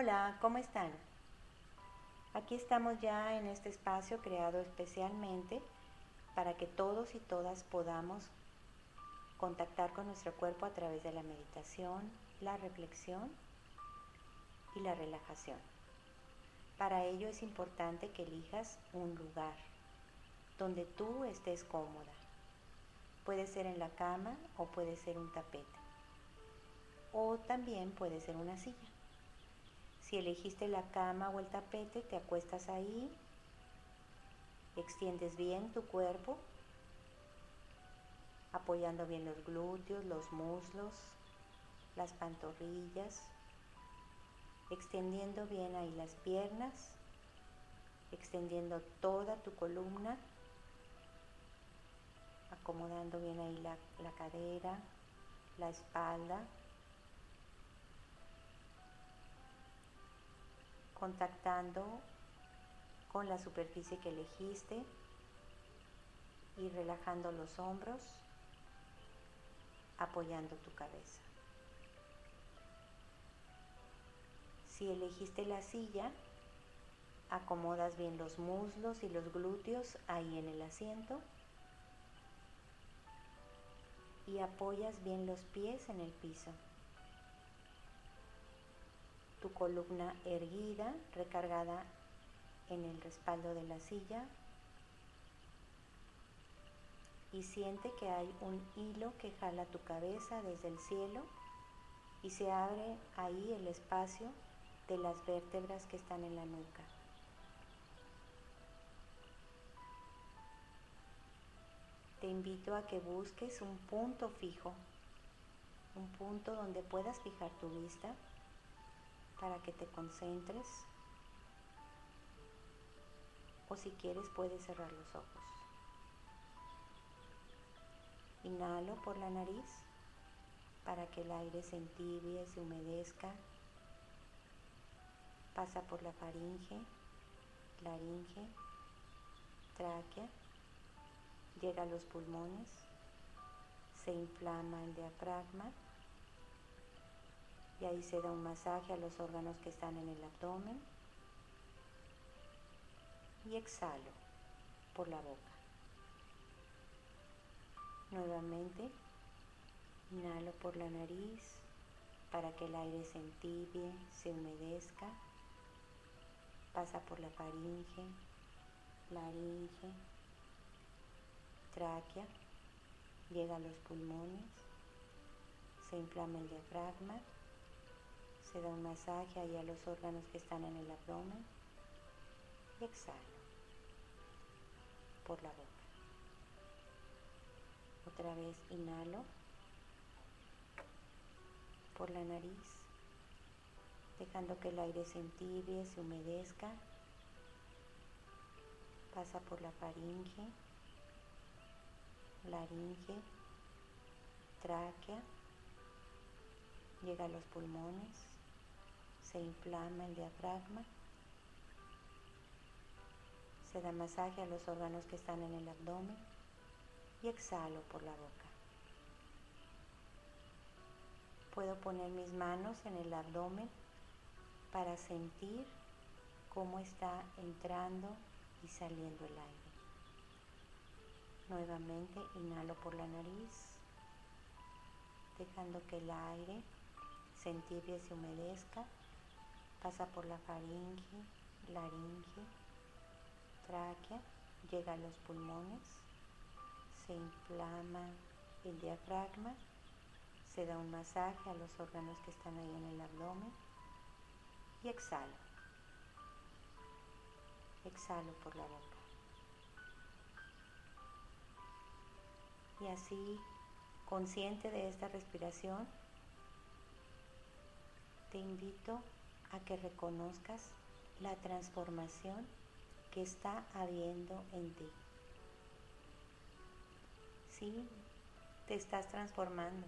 Hola, 0.00 0.38
¿cómo 0.40 0.58
están? 0.58 0.92
Aquí 2.32 2.54
estamos 2.54 3.00
ya 3.00 3.36
en 3.36 3.48
este 3.48 3.68
espacio 3.68 4.18
creado 4.18 4.60
especialmente 4.60 5.60
para 6.36 6.56
que 6.56 6.66
todos 6.66 7.16
y 7.16 7.18
todas 7.18 7.64
podamos 7.64 8.22
contactar 9.38 9.92
con 9.92 10.06
nuestro 10.06 10.32
cuerpo 10.34 10.66
a 10.66 10.70
través 10.70 11.02
de 11.02 11.10
la 11.10 11.24
meditación, 11.24 12.12
la 12.40 12.56
reflexión 12.58 13.28
y 14.76 14.80
la 14.82 14.94
relajación. 14.94 15.58
Para 16.78 17.02
ello 17.02 17.26
es 17.26 17.42
importante 17.42 18.08
que 18.10 18.22
elijas 18.22 18.78
un 18.92 19.16
lugar 19.16 19.56
donde 20.60 20.84
tú 20.84 21.24
estés 21.24 21.64
cómoda. 21.64 22.12
Puede 23.24 23.48
ser 23.48 23.66
en 23.66 23.80
la 23.80 23.88
cama 23.88 24.36
o 24.58 24.66
puede 24.66 24.96
ser 24.96 25.18
un 25.18 25.32
tapete. 25.32 25.66
O 27.12 27.36
también 27.48 27.90
puede 27.90 28.20
ser 28.20 28.36
una 28.36 28.56
silla. 28.58 28.87
Si 30.08 30.16
elegiste 30.16 30.68
la 30.68 30.90
cama 30.90 31.28
o 31.28 31.38
el 31.38 31.46
tapete, 31.48 32.00
te 32.00 32.16
acuestas 32.16 32.70
ahí, 32.70 33.14
extiendes 34.74 35.36
bien 35.36 35.70
tu 35.74 35.82
cuerpo, 35.82 36.38
apoyando 38.54 39.06
bien 39.06 39.26
los 39.26 39.44
glúteos, 39.44 40.06
los 40.06 40.32
muslos, 40.32 40.94
las 41.94 42.14
pantorrillas, 42.14 43.20
extendiendo 44.70 45.46
bien 45.46 45.76
ahí 45.76 45.92
las 45.92 46.14
piernas, 46.24 46.90
extendiendo 48.10 48.80
toda 49.02 49.36
tu 49.42 49.54
columna, 49.56 50.16
acomodando 52.50 53.20
bien 53.20 53.38
ahí 53.40 53.58
la, 53.58 53.76
la 54.02 54.12
cadera, 54.12 54.78
la 55.58 55.68
espalda, 55.68 56.46
contactando 60.98 61.84
con 63.12 63.28
la 63.28 63.38
superficie 63.38 63.98
que 63.98 64.10
elegiste 64.10 64.82
y 66.56 66.68
relajando 66.70 67.32
los 67.32 67.58
hombros, 67.58 68.02
apoyando 69.98 70.56
tu 70.56 70.74
cabeza. 70.74 71.20
Si 74.66 74.90
elegiste 74.90 75.44
la 75.46 75.62
silla, 75.62 76.10
acomodas 77.30 77.96
bien 77.96 78.16
los 78.16 78.38
muslos 78.38 79.02
y 79.02 79.08
los 79.08 79.32
glúteos 79.32 79.98
ahí 80.06 80.38
en 80.38 80.48
el 80.48 80.62
asiento 80.62 81.20
y 84.26 84.38
apoyas 84.38 85.02
bien 85.04 85.26
los 85.26 85.40
pies 85.40 85.88
en 85.88 86.00
el 86.00 86.10
piso. 86.10 86.52
Tu 89.40 89.52
columna 89.52 90.14
erguida, 90.24 90.92
recargada 91.14 91.84
en 92.70 92.84
el 92.84 93.00
respaldo 93.00 93.54
de 93.54 93.62
la 93.64 93.78
silla 93.80 94.24
y 97.32 97.42
siente 97.42 97.92
que 97.98 98.08
hay 98.08 98.34
un 98.40 98.60
hilo 98.76 99.12
que 99.18 99.30
jala 99.32 99.64
tu 99.66 99.80
cabeza 99.82 100.42
desde 100.42 100.68
el 100.68 100.78
cielo 100.78 101.22
y 102.22 102.30
se 102.30 102.50
abre 102.50 102.96
ahí 103.16 103.52
el 103.52 103.68
espacio 103.68 104.28
de 104.88 104.98
las 104.98 105.14
vértebras 105.26 105.86
que 105.86 105.96
están 105.96 106.24
en 106.24 106.36
la 106.36 106.46
nuca. 106.46 106.82
Te 112.20 112.26
invito 112.26 112.74
a 112.74 112.86
que 112.86 112.98
busques 112.98 113.60
un 113.60 113.76
punto 113.88 114.28
fijo, 114.30 114.72
un 115.94 116.08
punto 116.18 116.54
donde 116.56 116.82
puedas 116.82 117.20
fijar 117.20 117.50
tu 117.60 117.68
vista 117.68 118.12
para 119.40 119.58
que 119.62 119.72
te 119.72 119.86
concentres. 119.86 120.66
O 123.68 123.76
si 123.76 123.90
quieres 123.92 124.26
puedes 124.34 124.62
cerrar 124.64 124.90
los 124.92 125.14
ojos. 125.14 125.42
Inhalo 128.44 128.94
por 129.02 129.16
la 129.18 129.30
nariz 129.30 129.66
para 130.84 131.06
que 131.08 131.20
el 131.20 131.30
aire 131.30 131.62
se 131.62 131.76
entibie, 131.76 132.46
se 132.46 132.60
humedezca. 132.60 133.28
Pasa 135.54 135.82
por 135.82 136.02
la 136.02 136.12
faringe, 136.12 136.80
laringe, 137.82 138.46
tráquea, 139.76 140.28
llega 141.60 141.82
a 141.82 141.86
los 141.86 142.04
pulmones, 142.04 142.68
se 144.04 144.12
inflama 144.12 144.82
el 144.84 144.94
diafragma 144.94 145.72
y 147.80 147.84
ahí 147.84 148.02
se 148.02 148.20
da 148.20 148.30
un 148.30 148.42
masaje 148.42 148.92
a 148.92 148.96
los 148.96 149.18
órganos 149.20 149.56
que 149.58 149.68
están 149.68 149.96
en 149.96 150.08
el 150.08 150.24
abdomen. 150.24 150.80
Y 153.44 153.56
exhalo 153.56 154.12
por 154.94 155.08
la 155.08 155.20
boca. 155.20 155.52
Nuevamente, 158.10 158.90
inhalo 160.10 160.52
por 160.52 160.76
la 160.76 160.90
nariz 160.90 161.42
para 162.32 162.54
que 162.56 162.66
el 162.66 162.74
aire 162.74 163.04
se 163.04 163.18
entibie, 163.18 163.92
se 164.10 164.30
humedezca. 164.30 165.06
Pasa 166.74 167.00
por 167.00 167.20
la 167.20 167.30
faringe, 167.30 168.04
laringe, 169.10 169.90
tráquea, 171.74 172.26
llega 173.30 173.56
a 173.56 173.60
los 173.60 173.74
pulmones, 173.88 174.44
se 175.90 175.96
inflama 175.96 176.38
el 176.38 176.48
diafragma, 176.48 177.20
se 178.52 178.60
da 178.60 178.68
un 178.68 178.82
masaje 178.82 179.40
ahí 179.40 179.56
a 179.56 179.62
los 179.62 179.86
órganos 179.86 180.24
que 180.32 180.38
están 180.38 180.64
en 180.64 180.76
el 180.76 180.90
abdomen. 180.90 181.44
Y 182.80 182.84
exhalo. 182.84 183.18
Por 185.26 185.42
la 185.42 185.50
boca. 185.50 185.62
Otra 188.06 188.34
vez 188.34 188.56
inhalo. 188.70 189.22
Por 191.96 192.10
la 192.10 192.24
nariz. 192.24 192.78
Dejando 194.18 194.58
que 194.58 194.68
el 194.68 194.78
aire 194.78 195.04
se 195.04 195.20
entibie, 195.20 195.84
se 195.84 196.00
humedezca, 196.00 196.68
pasa 199.14 199.38
por 199.40 199.60
la 199.62 199.70
faringe, 199.72 200.42
laringe, 202.50 203.14
tráquea, 204.60 205.20
llega 207.02 207.26
a 207.26 207.28
los 207.28 207.44
pulmones, 207.44 208.27
se 209.32 209.40
inflama 209.40 210.06
el 210.06 210.14
diafragma, 210.14 210.82
se 213.72 213.80
da 213.82 213.92
masaje 213.92 214.40
a 214.42 214.46
los 214.46 214.66
órganos 214.66 215.04
que 215.06 215.16
están 215.16 215.42
en 215.42 215.54
el 215.54 215.68
abdomen 215.68 216.16
y 217.22 217.28
exhalo 217.28 217.80
por 217.92 218.02
la 218.02 218.12
boca. 218.12 218.46
Puedo 221.54 221.74
poner 221.76 222.10
mis 222.10 222.32
manos 222.32 222.76
en 222.86 222.96
el 222.96 223.12
abdomen 223.12 223.68
para 224.72 224.96
sentir 224.96 225.66
cómo 226.54 226.78
está 226.78 227.22
entrando 227.36 228.08
y 228.64 228.68
saliendo 228.68 229.24
el 229.24 229.32
aire. 229.32 229.68
Nuevamente 231.48 232.20
inhalo 232.36 232.74
por 232.76 232.94
la 232.94 233.06
nariz, 233.06 233.78
dejando 235.38 235.84
que 235.86 235.98
el 235.98 236.10
aire 236.10 236.62
se 237.42 237.50
entibie, 237.50 238.00
se 238.00 238.14
humedezca, 238.14 238.84
pasa 239.82 240.06
por 240.06 240.24
la 240.26 240.38
faringe, 240.38 241.24
laringe, 241.72 242.42
tráquea, 243.66 244.20
llega 244.70 244.92
a 244.92 244.96
los 244.96 245.16
pulmones, 245.18 245.82
se 247.06 247.14
inflama 247.14 248.10
el 248.64 248.78
diafragma, 248.80 249.54
se 250.54 250.66
da 250.66 250.76
un 250.76 250.90
masaje 250.90 251.48
a 251.48 251.54
los 251.54 251.78
órganos 251.78 252.18
que 252.24 252.30
están 252.30 252.56
ahí 252.58 252.76
en 252.76 252.84
el 252.84 253.00
abdomen 253.00 253.52
y 254.82 254.88
exhalo. 254.88 255.36
Exhalo 257.84 258.32
por 258.42 258.56
la 258.56 258.64
boca. 258.64 258.96
Y 262.80 262.86
así, 262.88 263.40
consciente 264.08 264.70
de 264.70 264.88
esta 264.88 265.08
respiración, 265.08 265.86
te 268.30 268.38
invito 268.38 269.00
a 269.52 269.60
que 269.60 269.76
reconozcas 269.76 270.70
la 271.20 271.34
transformación 271.36 272.46
que 273.10 273.22
está 273.22 273.64
habiendo 273.74 274.44
en 274.52 274.72
ti. 274.74 274.88
Sí, 277.50 277.88
te 278.66 278.74
estás 278.74 279.08
transformando. 279.08 279.86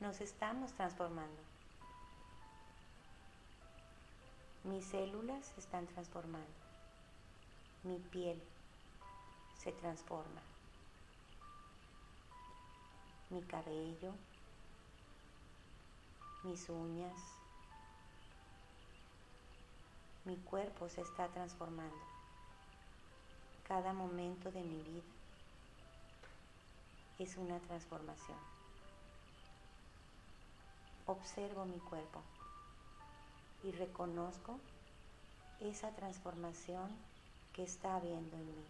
Nos 0.00 0.20
estamos 0.20 0.72
transformando. 0.72 1.40
Mis 4.64 4.84
células 4.86 5.46
se 5.46 5.60
están 5.60 5.86
transformando. 5.86 6.46
Mi 7.84 7.98
piel 7.98 8.40
se 9.58 9.72
transforma. 9.72 10.40
Mi 13.30 13.42
cabello, 13.42 14.12
mis 16.44 16.68
uñas, 16.68 17.41
cuerpo 20.52 20.88
se 20.88 21.00
está 21.00 21.28
transformando. 21.28 21.96
Cada 23.66 23.92
momento 23.92 24.50
de 24.50 24.62
mi 24.62 24.82
vida 24.82 25.02
es 27.18 27.36
una 27.36 27.58
transformación. 27.60 28.38
Observo 31.06 31.64
mi 31.64 31.78
cuerpo 31.78 32.20
y 33.64 33.72
reconozco 33.72 34.58
esa 35.60 35.90
transformación 35.90 36.88
que 37.52 37.64
está 37.64 37.96
habiendo 37.96 38.36
en 38.36 38.46
mí. 38.46 38.64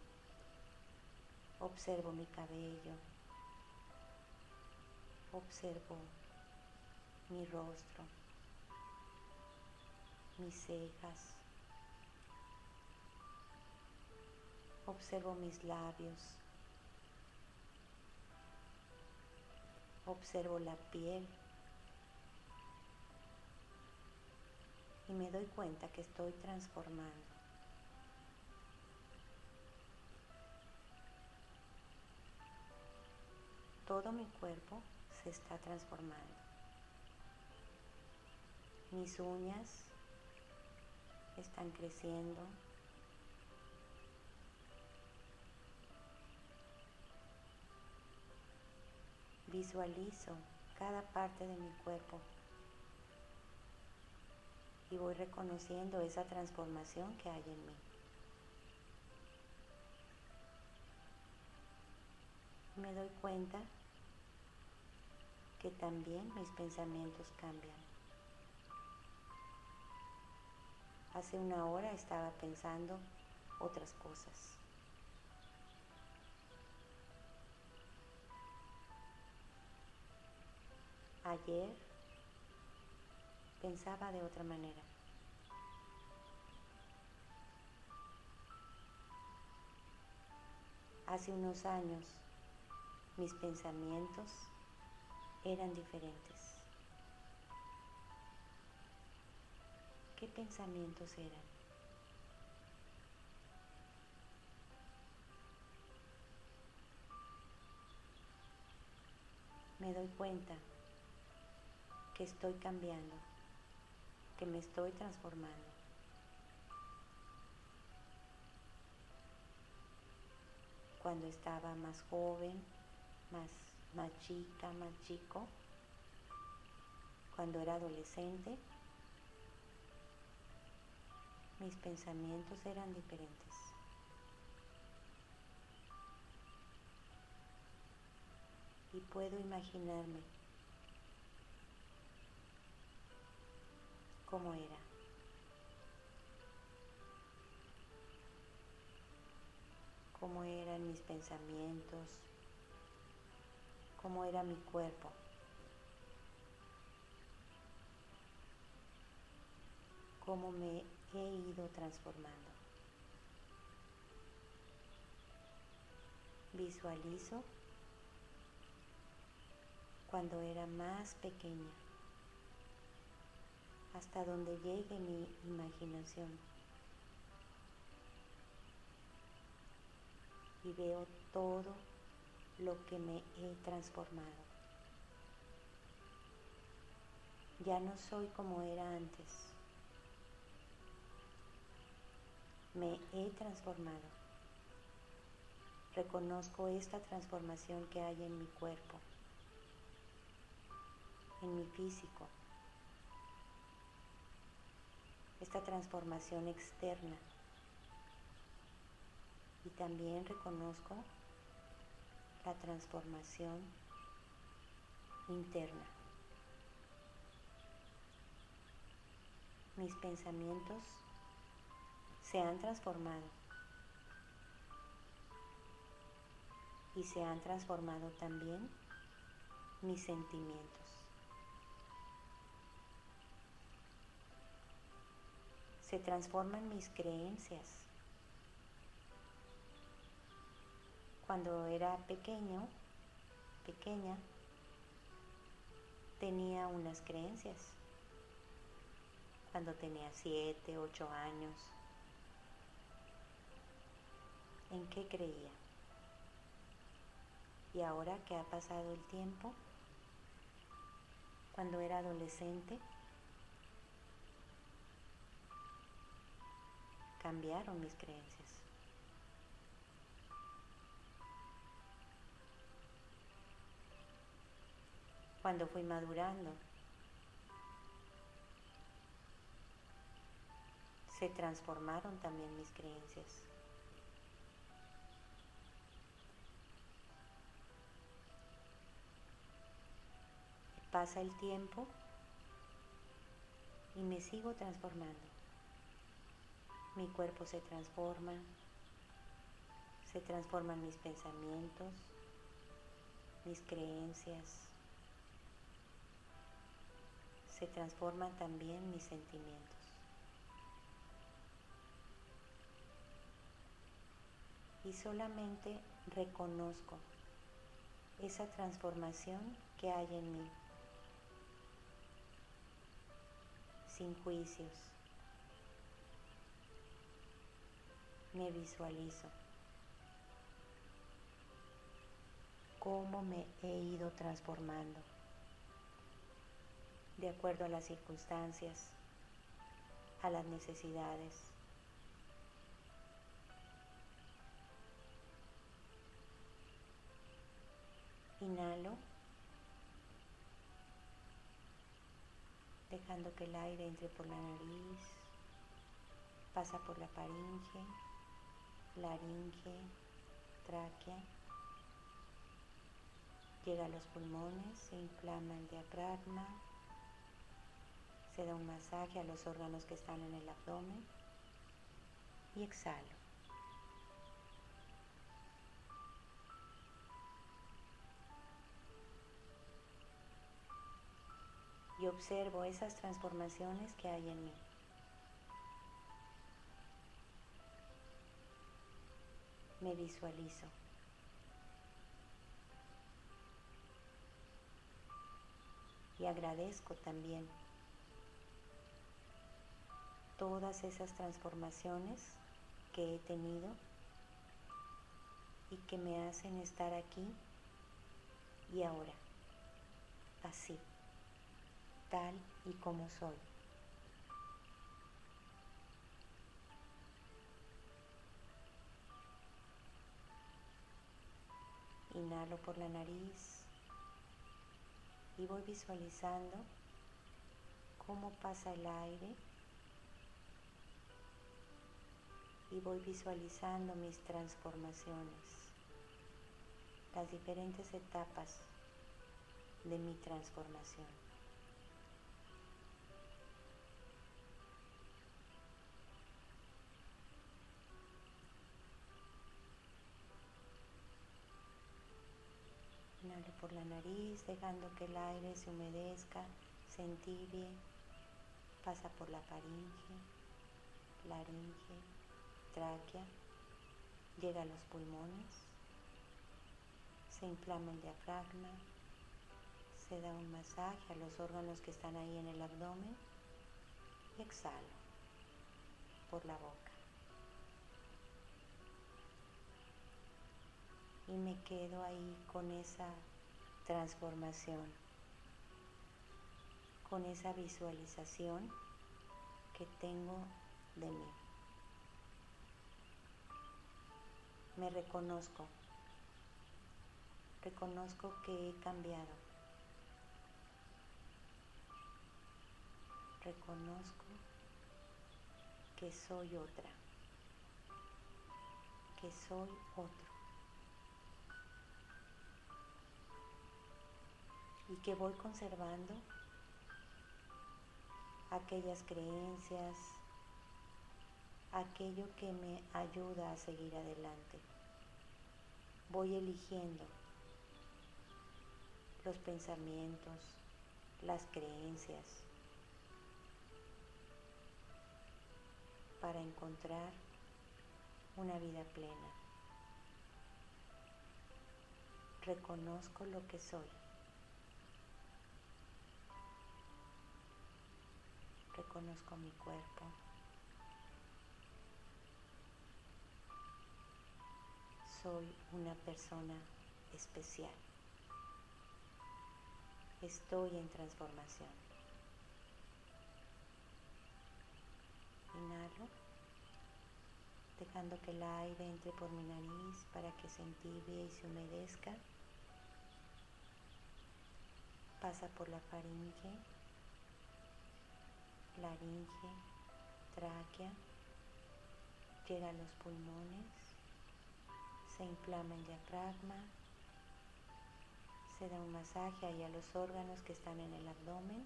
Observo 1.61 2.13
mi 2.13 2.27
cabello, 2.27 2.95
observo 5.33 5.97
mi 7.31 7.45
rostro, 7.47 8.05
mis 10.39 10.55
cejas, 10.55 11.42
observo 14.93 15.35
mis 15.35 15.63
labios, 15.65 16.21
observo 20.07 20.59
la 20.59 20.77
piel 20.93 21.27
y 25.09 25.13
me 25.15 25.31
doy 25.31 25.47
cuenta 25.47 25.89
que 25.89 26.03
estoy 26.03 26.33
transformando. 26.33 27.33
Todo 33.87 34.13
mi 34.13 34.25
cuerpo 34.41 34.81
se 35.23 35.31
está 35.31 35.59
transformando. 35.59 36.37
Mis 38.91 39.19
uñas 39.21 39.87
están 41.37 41.71
creciendo. 41.71 42.47
Visualizo 49.63 50.33
cada 50.77 51.03
parte 51.13 51.47
de 51.47 51.57
mi 51.57 51.71
cuerpo 51.85 52.19
y 54.91 54.97
voy 54.97 55.15
reconociendo 55.15 56.01
esa 56.01 56.25
transformación 56.25 57.17
que 57.19 57.31
hay 57.31 57.45
en 57.47 57.67
mí. 57.67 57.73
Me 62.75 62.93
doy 62.93 63.09
cuenta 63.21 63.61
que 65.61 65.71
también 65.71 66.35
mis 66.35 66.49
pensamientos 66.49 67.29
cambian. 67.41 67.79
Hace 71.15 71.37
una 71.37 71.67
hora 71.67 71.93
estaba 71.93 72.31
pensando 72.41 72.99
otras 73.61 73.93
cosas. 73.93 74.62
Ayer 81.33 81.71
pensaba 83.63 84.13
de 84.13 84.23
otra 84.23 84.45
manera. 84.45 84.83
Hace 91.07 91.33
unos 91.33 91.65
años 91.65 92.05
mis 93.17 93.33
pensamientos 93.33 94.31
eran 95.45 95.75
diferentes. 95.75 96.59
¿Qué 100.17 100.29
pensamientos 100.29 101.17
eran? 101.17 101.43
Me 109.79 109.95
doy 109.95 110.09
cuenta 110.19 110.55
que 112.23 112.29
estoy 112.29 112.53
cambiando 112.63 113.17
que 114.39 114.47
me 114.47 114.59
estoy 114.59 114.93
transformando. 114.93 115.67
Cuando 121.03 121.27
estaba 121.27 121.75
más 121.75 122.01
joven, 122.11 122.63
más, 123.33 123.51
más 123.97 124.11
chica, 124.21 124.73
más 124.75 124.93
chico, 125.05 125.49
cuando 127.35 127.61
era 127.61 127.75
adolescente, 127.75 128.57
mis 131.59 131.75
pensamientos 131.75 132.59
eran 132.67 132.95
diferentes. 132.95 133.55
Y 138.93 139.01
puedo 139.13 139.41
imaginarme 139.41 140.42
cómo 144.33 144.55
era. 144.55 144.79
Cómo 150.19 150.43
eran 150.43 150.87
mis 150.87 151.01
pensamientos, 151.03 152.09
cómo 154.01 154.25
era 154.25 154.43
mi 154.43 154.55
cuerpo. 154.73 155.11
Cómo 160.25 160.51
me 160.51 160.83
he 161.13 161.35
ido 161.51 161.69
transformando. 161.69 162.51
Visualizo 166.55 167.45
cuando 170.11 170.41
era 170.41 170.67
más 170.67 171.17
pequeña 171.17 171.82
hasta 173.95 174.25
donde 174.25 174.57
llegue 174.59 174.99
mi 174.99 175.27
imaginación. 175.45 176.31
Y 180.65 180.73
veo 180.73 181.07
todo 181.33 181.75
lo 182.59 182.87
que 182.87 182.99
me 182.99 183.19
he 183.37 183.55
transformado. 183.65 184.43
Ya 187.65 187.81
no 187.81 187.93
soy 188.11 188.27
como 188.29 188.63
era 188.63 188.89
antes. 188.97 189.27
Me 192.75 192.99
he 193.13 193.31
transformado. 193.31 194.23
Reconozco 195.95 196.69
esta 196.69 196.99
transformación 197.01 197.87
que 197.89 198.01
hay 198.01 198.23
en 198.23 198.39
mi 198.39 198.47
cuerpo, 198.47 198.99
en 201.43 201.57
mi 201.59 201.67
físico 201.77 202.27
esta 205.43 205.61
transformación 205.61 206.47
externa. 206.47 207.17
Y 209.65 209.71
también 209.71 210.25
reconozco 210.25 210.95
la 212.45 212.55
transformación 212.55 213.61
interna. 215.29 215.85
Mis 219.77 219.95
pensamientos 219.97 220.87
se 222.23 222.41
han 222.41 222.59
transformado 222.61 223.23
y 226.95 227.03
se 227.03 227.23
han 227.25 227.41
transformado 227.41 228.11
también 228.21 228.69
mis 229.81 230.05
sentimientos. 230.05 230.82
Se 235.93 235.99
transforman 235.99 236.71
mis 236.71 236.89
creencias. 236.89 237.67
Cuando 241.27 241.67
era 241.67 241.99
pequeño, 242.07 242.67
pequeña, 243.67 244.17
tenía 246.19 246.67
unas 246.67 247.03
creencias. 247.03 247.59
Cuando 249.51 249.75
tenía 249.75 250.11
siete, 250.15 250.79
ocho 250.79 251.11
años, 251.11 251.53
¿en 254.71 254.87
qué 254.87 255.07
creía? 255.09 255.51
Y 257.75 257.83
ahora 257.83 258.17
que 258.25 258.35
ha 258.35 258.45
pasado 258.45 258.95
el 258.95 259.05
tiempo, 259.09 259.53
cuando 261.55 261.81
era 261.81 261.99
adolescente, 261.99 262.79
cambiaron 267.23 267.81
mis 267.81 267.95
creencias. 267.95 268.63
Cuando 275.41 275.67
fui 275.67 275.83
madurando, 275.83 276.53
se 281.19 281.29
transformaron 281.29 282.19
también 282.19 282.57
mis 282.57 282.71
creencias. 282.73 283.45
Pasa 290.91 291.21
el 291.21 291.37
tiempo 291.39 291.87
y 293.97 294.03
me 294.03 294.21
sigo 294.21 294.53
transformando. 294.55 295.32
Mi 296.95 297.07
cuerpo 297.07 297.47
se 297.47 297.59
transforma, 297.61 298.35
se 300.13 300.21
transforman 300.21 300.85
mis 300.85 300.97
pensamientos, 300.97 301.91
mis 303.47 303.61
creencias, 303.61 304.69
se 307.59 307.67
transforman 307.67 308.31
también 308.39 308.91
mis 308.91 309.05
sentimientos. 309.05 309.63
Y 314.85 314.93
solamente 314.93 315.79
reconozco 316.15 316.99
esa 318.21 318.47
transformación 318.49 319.41
que 319.81 319.91
hay 319.91 320.15
en 320.15 320.43
mí, 320.43 320.51
sin 323.89 324.15
juicios. 324.25 324.93
Me 328.35 328.51
visualizo. 328.51 329.29
Cómo 332.79 333.23
me 333.23 333.47
he 333.63 333.79
ido 333.79 334.11
transformando 334.13 335.01
de 337.23 337.29
acuerdo 337.29 337.65
a 337.65 337.69
las 337.69 337.85
circunstancias, 337.85 338.89
a 340.23 340.31
las 340.31 340.45
necesidades. 340.47 341.33
Inhalo, 348.41 348.97
dejando 352.91 353.33
que 353.37 353.45
el 353.45 353.55
aire 353.55 353.87
entre 353.87 354.09
por 354.09 354.27
la 354.27 354.37
nariz, 354.37 354.99
pasa 356.53 356.79
por 356.79 356.99
la 356.99 357.07
faringe, 357.07 357.87
laringe, 358.97 359.81
tráquea, 360.67 361.23
llega 363.65 363.87
a 363.87 363.89
los 363.89 364.05
pulmones, 364.07 364.79
se 364.91 364.97
inflama 364.97 365.55
el 365.57 365.69
diafragma, 365.69 366.47
se 368.37 368.45
da 368.45 368.55
un 368.55 368.67
masaje 368.67 369.21
a 369.21 369.25
los 369.25 369.47
órganos 369.47 369.85
que 369.85 369.95
están 369.95 370.21
en 370.21 370.35
el 370.35 370.49
abdomen 370.49 371.05
y 372.57 372.63
exhalo. 372.63 373.23
Y 382.01 382.07
observo 382.09 382.65
esas 382.65 382.97
transformaciones 382.97 383.93
que 383.93 384.09
hay 384.09 384.29
en 384.29 384.45
mí. 384.45 384.53
Me 389.83 389.97
visualizo. 389.97 390.67
Y 396.21 396.27
agradezco 396.27 396.95
también 396.95 397.49
todas 400.39 400.85
esas 400.85 401.13
transformaciones 401.17 402.21
que 402.93 403.17
he 403.17 403.19
tenido 403.19 403.69
y 405.71 405.77
que 405.89 405.99
me 405.99 406.29
hacen 406.29 406.61
estar 406.61 406.95
aquí 406.95 407.27
y 408.73 408.85
ahora, 408.85 409.13
así, 410.45 410.79
tal 412.09 412.35
y 412.67 412.73
como 412.75 413.09
soy. 413.11 413.52
Inhalo 422.33 422.57
por 422.57 422.79
la 422.79 422.89
nariz 422.89 423.63
y 425.37 425.45
voy 425.47 425.61
visualizando 425.67 426.57
cómo 428.07 428.31
pasa 428.41 428.73
el 428.73 428.87
aire 428.87 429.37
y 432.71 432.81
voy 432.81 433.01
visualizando 433.01 433.95
mis 433.97 434.17
transformaciones, 434.25 435.45
las 437.15 437.31
diferentes 437.31 437.93
etapas 437.93 438.57
de 439.85 439.99
mi 439.99 440.15
transformación. 440.15 441.32
La 453.73 453.85
nariz, 453.85 454.47
dejando 454.47 454.95
que 454.97 455.07
el 455.07 455.17
aire 455.17 455.55
se 455.57 455.71
humedezca, 455.71 456.45
se 456.89 457.03
entibie, 457.03 457.69
pasa 458.85 459.09
por 459.11 459.31
la 459.31 459.41
faringe, 459.41 460.15
laringe, 461.29 461.97
tráquea, 462.75 463.25
llega 464.41 464.63
a 464.63 464.67
los 464.67 464.81
pulmones, 464.91 465.67
se 467.31 467.47
inflama 467.47 467.93
el 467.93 468.03
diafragma, 468.03 468.71
se 470.09 470.21
da 470.21 470.33
un 470.35 470.51
masaje 470.53 471.13
a 471.13 471.17
los 471.17 471.41
órganos 471.41 471.81
que 471.81 471.91
están 471.91 472.17
ahí 472.17 472.37
en 472.37 472.49
el 472.49 472.61
abdomen 472.61 473.17
y 474.39 474.43
exhalo 474.43 475.03
por 476.31 476.45
la 476.45 476.55
boca. 476.55 476.93
Y 481.29 481.33
me 481.33 481.63
quedo 481.63 482.03
ahí 482.05 482.37
con 482.53 482.71
esa 482.73 483.09
transformación, 483.87 484.87
con 487.09 487.25
esa 487.27 487.53
visualización 487.53 488.69
que 489.77 489.87
tengo 490.01 490.39
de 490.97 491.11
mí. 491.11 491.43
me 494.77 494.89
reconozco, 494.89 495.67
reconozco 497.63 498.33
que 498.45 498.71
he 498.71 498.75
cambiado, 498.81 499.35
reconozco 503.45 504.25
que 505.97 506.11
soy 506.11 506.57
otra, 506.57 506.91
que 509.21 509.31
soy 509.49 509.69
otro. 509.97 510.32
Y 514.93 514.97
que 514.97 515.15
voy 515.15 515.33
conservando 515.33 516.13
aquellas 518.51 519.03
creencias, 519.05 519.97
aquello 521.73 522.27
que 522.37 522.53
me 522.53 522.83
ayuda 522.93 523.53
a 523.53 523.57
seguir 523.57 523.97
adelante. 523.97 524.61
Voy 526.11 526.35
eligiendo 526.35 527.05
los 529.25 529.39
pensamientos, 529.39 530.57
las 531.23 531.41
creencias, 531.53 532.27
para 536.21 536.39
encontrar 536.39 537.13
una 538.37 538.59
vida 538.59 538.85
plena. 538.93 539.29
Reconozco 542.45 543.25
lo 543.25 543.47
que 543.47 543.59
soy. 543.59 544.02
Reconozco 548.93 549.37
mi 549.37 549.51
cuerpo. 549.53 550.05
soy 555.23 555.47
una 555.73 555.95
persona 556.05 556.55
especial. 557.15 557.71
Estoy 560.21 560.77
en 560.77 560.89
transformación. 560.91 561.69
Inhalo, 565.55 566.09
dejando 567.79 568.21
que 568.23 568.33
el 568.33 568.43
aire 568.43 568.91
entre 568.91 569.13
por 569.13 569.31
mi 569.31 569.45
nariz 569.45 570.05
para 570.13 570.31
que 570.37 570.49
se 570.49 570.63
entibie 570.63 571.25
y 571.25 571.31
se 571.31 571.47
humedezca. 571.47 572.13
Pasa 575.21 575.47
por 575.57 575.69
la 575.69 575.79
faringe, 575.81 576.72
laringe, 578.81 579.51
tráquea 580.35 580.91
Llega 582.49 582.69
a 582.69 582.73
los 582.73 582.91
pulmones, 583.03 583.71
se 585.17 585.25
inflama 585.25 585.75
el 585.75 585.87
diafragma, 585.87 586.57
se 588.59 588.69
da 588.69 588.77
un 588.77 588.93
masaje 588.93 589.47
ahí 589.47 589.63
a 589.63 589.69
los 589.71 589.95
órganos 589.95 590.43
que 590.43 590.53
están 590.53 590.79
en 590.79 590.93
el 590.93 591.09
abdomen 591.09 591.65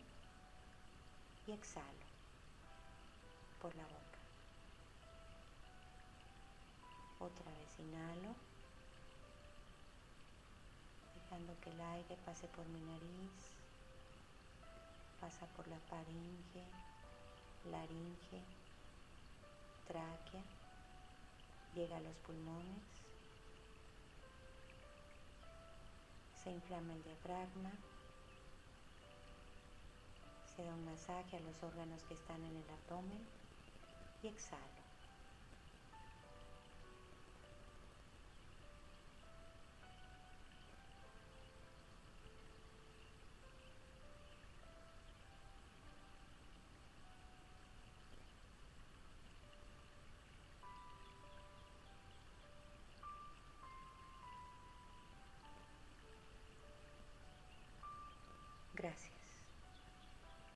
y 1.49 1.53
exhalo 1.53 2.07
por 3.61 3.75
la 3.75 3.83
boca. 3.83 4.21
Otra 7.19 7.51
vez 7.51 7.81
inhalo, 7.81 8.35
dejando 11.15 11.59
que 11.63 11.71
el 11.71 11.81
aire 11.81 12.17
pase 12.25 12.47
por 12.49 12.67
mi 12.67 12.81
nariz, 12.81 13.33
pasa 15.21 15.47
por 15.57 15.67
la 15.67 15.81
faringe, 15.81 16.65
laringe, 17.65 18.43
tráquea, 19.89 20.43
llega 21.75 21.97
a 21.97 22.01
los 22.01 22.17
pulmones, 22.17 22.83
se 26.43 26.51
inflama 26.51 26.95
el 26.95 27.03
diafragma, 27.03 27.73
se 30.55 30.65
da 30.65 30.75
un 30.75 30.85
masaje 30.85 31.37
a 31.37 31.41
los 31.41 31.63
órganos 31.63 32.03
que 32.05 32.15
están 32.15 32.43
en 32.45 32.57
el 32.57 32.71
abdomen 32.71 33.27
y 34.23 34.29
exhalo. 34.29 34.86